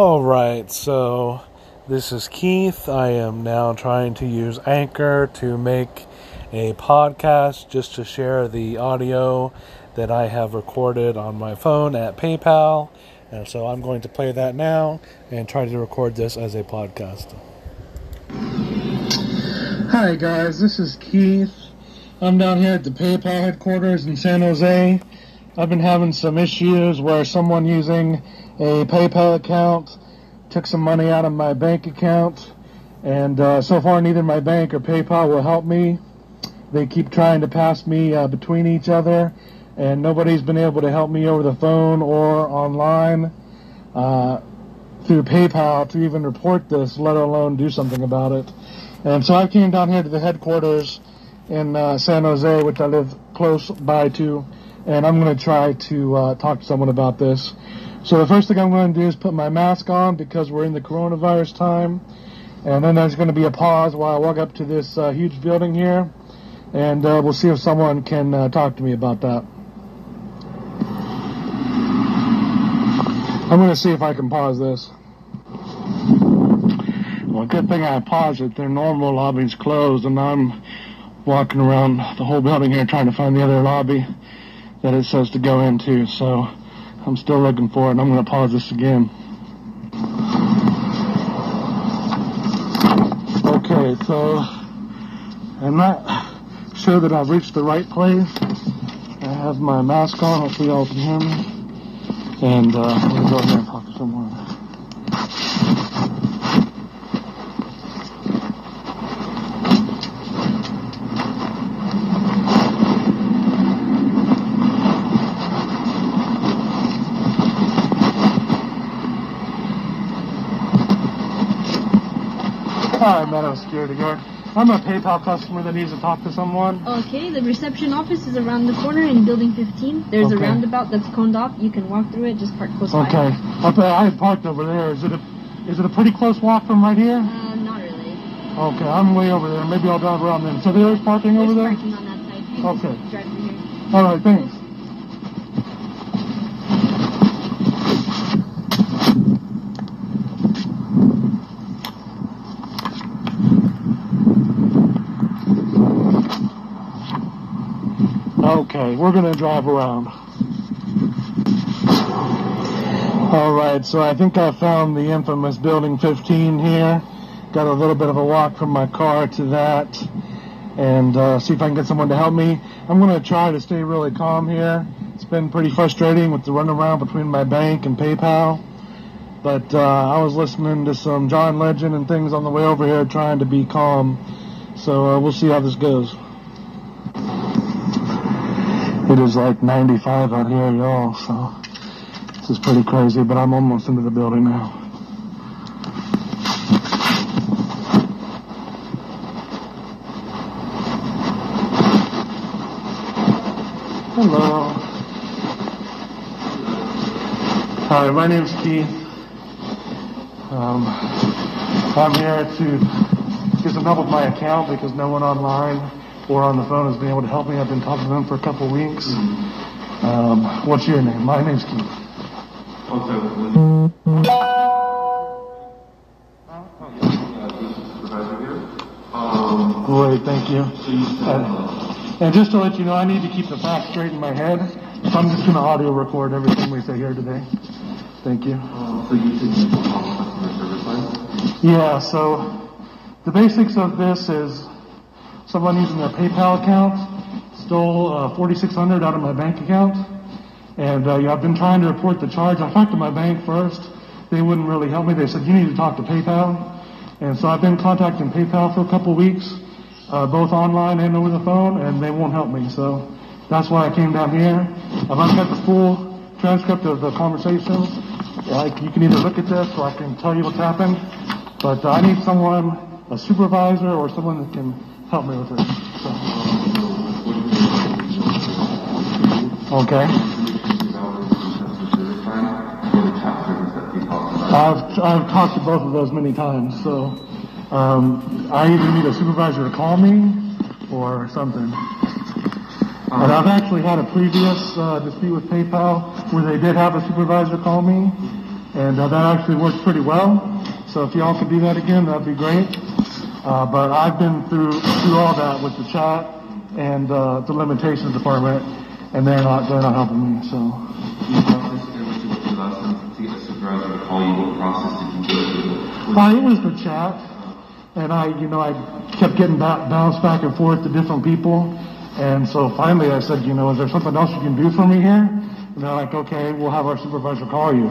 [0.00, 1.42] All right, so
[1.86, 2.88] this is Keith.
[2.88, 6.06] I am now trying to use Anchor to make
[6.54, 9.52] a podcast just to share the audio
[9.96, 12.88] that I have recorded on my phone at PayPal.
[13.30, 16.62] And so I'm going to play that now and try to record this as a
[16.64, 17.34] podcast.
[19.90, 21.52] Hi, guys, this is Keith.
[22.22, 25.02] I'm down here at the PayPal headquarters in San Jose.
[25.60, 28.14] I've been having some issues where someone using
[28.58, 29.90] a PayPal account
[30.48, 32.54] took some money out of my bank account,
[33.04, 35.98] and uh, so far neither my bank or PayPal will help me.
[36.72, 39.34] They keep trying to pass me uh, between each other,
[39.76, 43.30] and nobody's been able to help me over the phone or online
[43.94, 44.40] uh,
[45.04, 48.50] through PayPal to even report this, let alone do something about it.
[49.04, 51.00] And so I came down here to the headquarters
[51.50, 54.46] in uh, San Jose, which I live close by to,
[54.86, 57.52] and I'm going to try to uh, talk to someone about this.
[58.02, 60.64] So the first thing I'm going to do is put my mask on because we're
[60.64, 62.00] in the coronavirus time,
[62.64, 65.10] and then there's going to be a pause while I walk up to this uh,
[65.10, 66.10] huge building here,
[66.72, 69.44] and uh, we'll see if someone can uh, talk to me about that.
[73.50, 74.88] I'm going to see if I can pause this.
[77.28, 78.56] Well, good thing I paused it.
[78.56, 80.62] Their normal lobby's closed, and I'm
[81.26, 84.06] walking around the whole building here trying to find the other lobby
[84.82, 86.06] that it says to go into.
[86.06, 86.48] So
[87.06, 89.10] I'm still looking for it, I'm going to pause this again.
[93.44, 94.38] Okay, so
[95.60, 98.28] I'm not sure that I've reached the right place.
[99.22, 100.40] I have my mask on.
[100.40, 101.60] Hopefully, y'all can hear me.
[102.42, 104.50] And uh, I'm going to go ahead and talk to someone.
[123.00, 124.18] Hi, Meadow Security Guard.
[124.54, 126.86] I'm a PayPal customer that needs to talk to someone.
[126.86, 130.10] Okay, the reception office is around the corner in building 15.
[130.10, 131.56] There's a roundabout that's coned off.
[131.58, 133.08] You can walk through it, just park close by.
[133.08, 133.32] Okay.
[133.64, 134.90] Up there, I parked over there.
[134.90, 135.20] Is it a
[135.66, 137.16] is it a pretty close walk from right here?
[137.24, 138.12] Uh, not really.
[138.76, 139.64] Okay, I'm way over there.
[139.64, 140.60] Maybe I'll drive around then.
[140.60, 141.72] So there's parking over There's there?
[141.72, 142.44] parking on that side.
[142.52, 143.10] You Okay.
[143.10, 143.96] Drive through here.
[143.96, 144.59] All right, thanks.
[158.50, 160.08] Okay, we're gonna drive around.
[163.32, 167.00] All right, so I think I found the infamous Building 15 here.
[167.52, 169.86] Got a little bit of a walk from my car to that,
[170.76, 172.60] and uh, see if I can get someone to help me.
[172.88, 174.84] I'm gonna try to stay really calm here.
[175.14, 178.60] It's been pretty frustrating with the runaround between my bank and PayPal,
[179.44, 182.84] but uh, I was listening to some John Legend and things on the way over
[182.84, 184.18] here, trying to be calm.
[184.76, 186.16] So uh, we'll see how this goes.
[189.10, 191.14] It is like 95 out here, y'all.
[191.14, 191.60] So
[192.38, 194.68] this is pretty crazy, but I'm almost into the building now.
[204.14, 204.68] Hello.
[207.88, 208.86] Hi, my name's Keith.
[210.52, 210.86] Um,
[211.96, 215.99] I'm here to get some help with my account because no one online
[216.30, 217.56] or on the phone has been able to help me.
[217.56, 219.10] I've been talking to him for a couple of weeks.
[220.06, 221.22] Um, what's your name?
[221.26, 221.90] My name's Keith.
[229.90, 230.62] Great, thank you.
[231.26, 234.20] Uh, and just to let you know, I need to keep the facts straight in
[234.20, 234.60] my head,
[235.10, 237.42] so I'm just going to audio record everything we say here today.
[238.22, 238.54] Thank you.
[241.68, 242.70] Yeah, so
[243.24, 244.69] the basics of this is
[245.50, 246.94] someone using their PayPal account
[247.58, 249.98] stole uh, 4600 out of my bank account.
[250.78, 252.58] And uh, I've been trying to report the charge.
[252.58, 253.82] I talked to my bank first.
[254.30, 255.14] They wouldn't really help me.
[255.14, 256.54] They said, you need to talk to PayPal.
[257.20, 259.52] And so I've been contacting PayPal for a couple weeks,
[260.08, 262.70] uh, both online and over the phone, and they won't help me.
[262.70, 263.10] So
[263.50, 264.62] that's why I came down here.
[265.10, 267.90] I've got the full transcript of the conversation.
[268.46, 270.96] Like, you can either look at this or I can tell you what's happened.
[271.60, 274.72] But uh, I need someone, a supervisor or someone that can
[275.10, 275.60] help me with this.
[279.72, 280.06] Okay.
[284.52, 287.18] I've, I've talked to both of those many times, so
[287.72, 290.32] um, I either need a supervisor to call me
[290.92, 291.72] or something.
[293.12, 297.00] And I've actually had a previous uh, dispute with PayPal where they did have a
[297.08, 298.12] supervisor call me,
[298.74, 300.38] and uh, that actually worked pretty well.
[300.86, 302.68] So if y'all could do that again, that'd be great.
[303.42, 306.26] Uh, but I've been through through all that with the chat
[306.76, 308.60] and uh, the limitations department,
[309.14, 310.44] and they're not they're not helping me.
[310.48, 310.56] So
[311.28, 311.80] You go through?
[316.16, 317.14] uh, it was the chat,
[317.96, 318.72] and I you know I
[319.18, 321.72] kept getting ba- bounced back and forth to different people,
[322.20, 324.86] and so finally I said, you know, is there something else you can do for
[324.86, 325.28] me here?
[325.32, 327.88] And they're like, okay, we'll have our supervisor call you.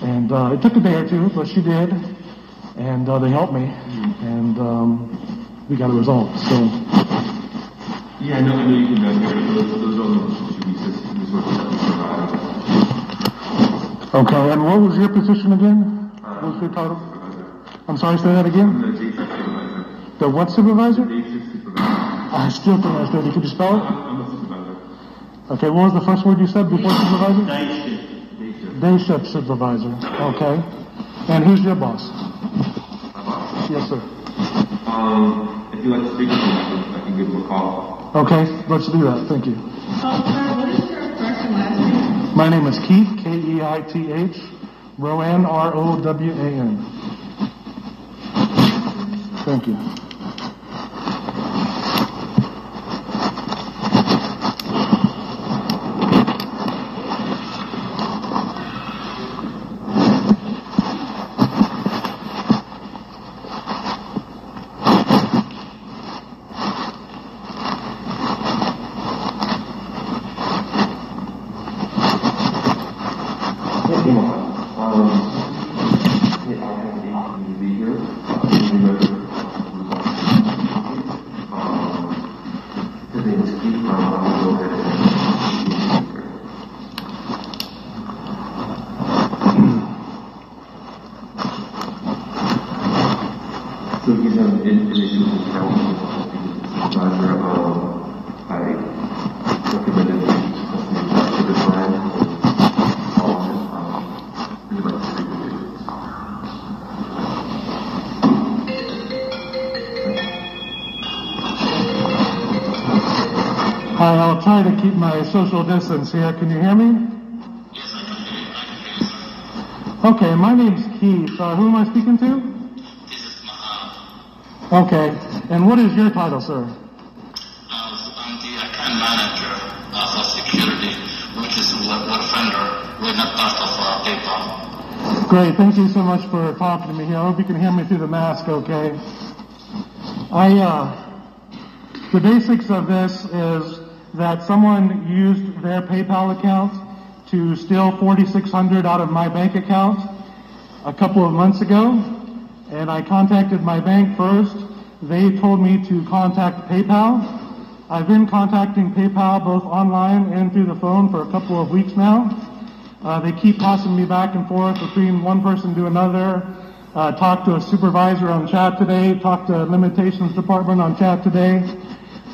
[0.00, 1.90] And uh, it took a day or two, but she did,
[2.78, 3.66] and uh, they helped me,
[4.28, 6.28] and um, we got a result.
[6.38, 6.54] So.
[8.20, 10.34] Yeah, I know, I know you can down here, but those, those are the ones
[10.38, 11.54] that should be systems, what you
[11.86, 12.30] provide.
[14.14, 15.78] Okay, and what was your position again?
[16.22, 16.98] What was your title?
[17.88, 18.80] I'm sorry, say that again?
[18.82, 19.84] The supervisor.
[20.18, 21.04] The what supervisor?
[21.08, 22.34] Shift supervisor.
[22.34, 23.26] I still don't understand.
[23.26, 23.82] You Could you spell it?
[23.86, 24.76] I'm a supervisor.
[25.54, 27.44] Okay, what was the first word you said before supervisor?
[27.46, 28.38] Day shift.
[28.38, 28.80] Day shift.
[28.82, 29.94] Day shift supervisor.
[30.36, 30.60] Okay.
[31.32, 32.08] And who's your boss?
[33.14, 33.70] My boss.
[33.70, 34.02] Yes, sir.
[34.88, 38.10] Um, if you'd like to speak to him, I can, give him a call.
[38.14, 39.26] Okay, let's do that.
[39.28, 39.52] Thank you.
[39.54, 42.34] What is your last name?
[42.34, 44.36] My name is Keith, K-E-I-T-H,
[44.96, 46.84] Rowan, R-O-W-A-N.
[49.44, 49.76] Thank you.
[73.88, 74.26] Yeah, come on.
[74.76, 75.08] Um,
[76.50, 77.96] yeah, I have the ATV here.
[78.28, 79.06] Uh, you remember,
[81.52, 81.98] um,
[83.68, 83.76] his
[94.36, 95.60] name is Keith Brown.
[95.60, 96.07] I'm going to go
[113.98, 116.32] Hi, I'll try to keep my social distance here.
[116.34, 117.04] Can you hear me?
[120.04, 121.34] Okay, my name's Keith.
[121.40, 122.38] Uh, who am I speaking to?
[123.10, 124.86] This is Mahad.
[124.86, 125.08] Okay,
[125.52, 126.62] and what is your title, sir?
[126.62, 126.70] Uh,
[127.66, 129.50] I'm the account manager
[129.90, 130.94] uh, for security,
[131.42, 133.02] which is what, what vendor.
[133.02, 135.28] We're not part of uh, PayPal.
[135.28, 137.16] Great, thank you so much for talking to me here.
[137.16, 138.96] I hope you can hear me through the mask okay.
[140.30, 141.04] I, uh,
[142.12, 143.87] the basics of this is
[144.18, 146.72] that someone used their PayPal account
[147.30, 150.00] to steal 4600 out of my bank account
[150.84, 151.92] a couple of months ago,
[152.70, 154.56] and I contacted my bank first.
[155.02, 157.22] They told me to contact PayPal.
[157.88, 161.92] I've been contacting PayPal both online and through the phone for a couple of weeks
[161.92, 162.28] now.
[163.02, 166.42] Uh, they keep passing me back and forth between one person to another.
[166.94, 169.16] Uh, talk to a supervisor on chat today.
[169.20, 171.62] Talk to limitations department on chat today.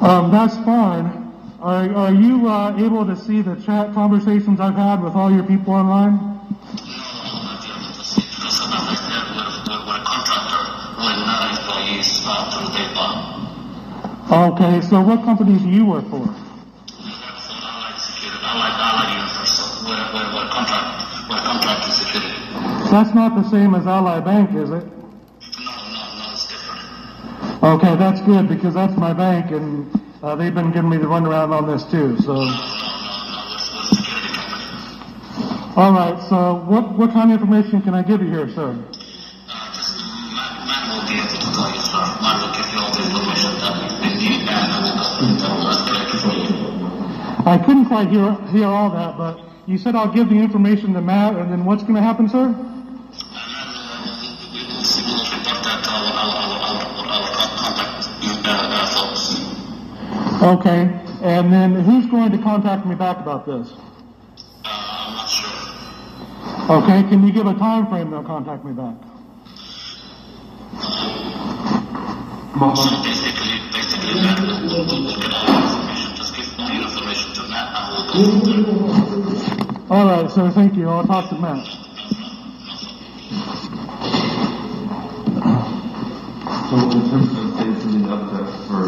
[0.00, 1.32] Um, that's fine.
[1.60, 5.42] Are, are you uh, able to see the chat conversations I've had with all your
[5.42, 6.38] people online?
[14.30, 16.26] Okay, so what company do you work for?
[22.90, 24.84] That's not the same as Ally Bank, is it?
[27.60, 29.90] Okay, that's good because that's my bank and
[30.22, 32.16] uh, they've been giving me the runaround on this too.
[32.18, 32.34] So,
[35.74, 36.22] all right.
[36.28, 38.78] So, what what kind of information can I give you here, sir?
[47.44, 51.00] I couldn't quite hear hear all that, but you said I'll give the information to
[51.00, 52.67] Matt, and then what's going to happen, sir?
[60.40, 60.88] Okay.
[61.20, 63.72] And then who's going to contact me back about this?
[64.64, 65.50] Uh, I'm not sure.
[66.82, 68.94] Okay, can you give a time frame they'll contact me back?
[72.58, 76.16] So basically, basically, Matt, we'll, we'll, we'll get all the information.
[76.16, 77.68] Just give all your information to Matt,
[78.14, 79.94] and we'll go.
[79.94, 80.50] All right, sir.
[80.50, 80.88] Thank you.
[80.88, 81.66] I'll talk to Matt.
[86.68, 88.87] So in terms of setting something up that for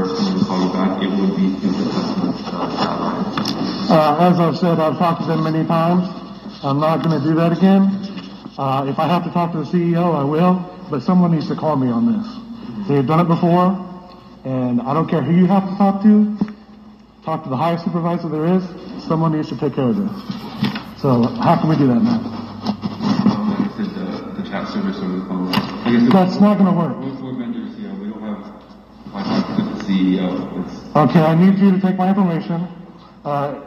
[1.03, 3.91] it would be through uh, chat line.
[3.91, 6.07] Uh, as I've said, I've talked to them many times.
[6.63, 7.83] I'm not going to do that again.
[8.59, 10.67] Uh, if I have to talk to the CEO, I will.
[10.91, 12.89] But someone needs to call me on this.
[12.89, 13.79] They've done it before,
[14.45, 16.37] and I don't care who you have to talk to.
[17.25, 18.65] Talk to the highest supervisor there is.
[19.07, 20.11] Someone needs to take care of this.
[21.01, 22.21] So how can we do that, Matt?
[22.21, 25.53] Um, like I said, the, the chat service over the phone.
[26.11, 26.97] That's not going to work.
[26.99, 28.61] We're, we're vendors, you know, we don't have
[29.13, 30.67] contact with the CEO.
[30.67, 32.67] It's, Okay, I need you to take my information.
[33.25, 33.61] Uh,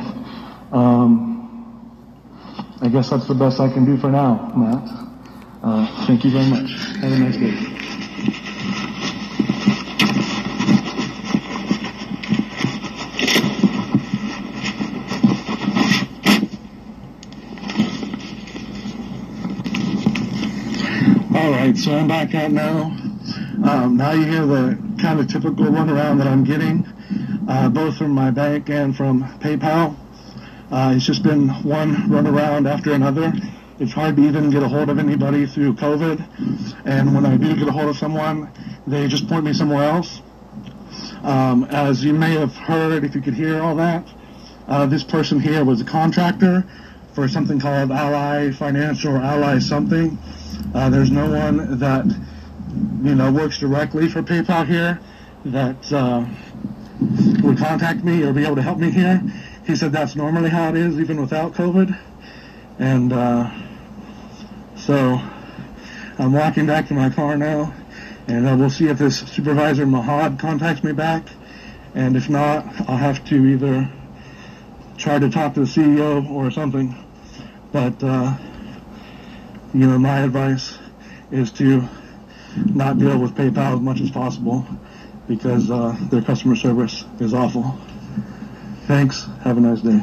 [0.72, 1.36] Um,
[2.82, 5.06] I guess that's the best I can do for now, Matt.
[5.62, 6.70] Uh, thank you very much.
[7.00, 7.76] Have a nice day.
[21.36, 22.82] All so I'm back out now.
[23.64, 26.86] Um, now you hear the kind of typical runaround that I'm getting,
[27.48, 29.96] uh, both from my bank and from PayPal.
[30.70, 33.32] Uh, it's just been one runaround after another.
[33.80, 37.56] It's hard to even get a hold of anybody through COVID, and when I do
[37.56, 38.50] get a hold of someone,
[38.86, 40.22] they just point me somewhere else.
[41.22, 44.06] Um, as you may have heard, if you could hear all that,
[44.68, 46.64] uh, this person here was a contractor
[47.16, 50.18] for something called Ally Financial or Ally something.
[50.74, 52.04] Uh, there's no one that
[53.02, 55.00] you know works directly for PayPal here
[55.46, 56.26] that uh,
[57.42, 59.22] would contact me or be able to help me here.
[59.66, 61.98] He said that's normally how it is, even without COVID.
[62.78, 63.50] And uh,
[64.76, 65.18] so
[66.18, 67.72] I'm walking back to my car now,
[68.28, 71.26] and uh, we'll see if this supervisor Mahad contacts me back.
[71.94, 73.90] And if not, I'll have to either
[74.98, 77.04] try to talk to the CEO or something.
[77.72, 78.36] But uh,
[79.74, 80.78] you know, my advice
[81.30, 81.86] is to
[82.74, 84.66] not deal with PayPal as much as possible
[85.28, 87.78] because uh, their customer service is awful.
[88.86, 89.26] Thanks.
[89.42, 90.00] Have a nice day.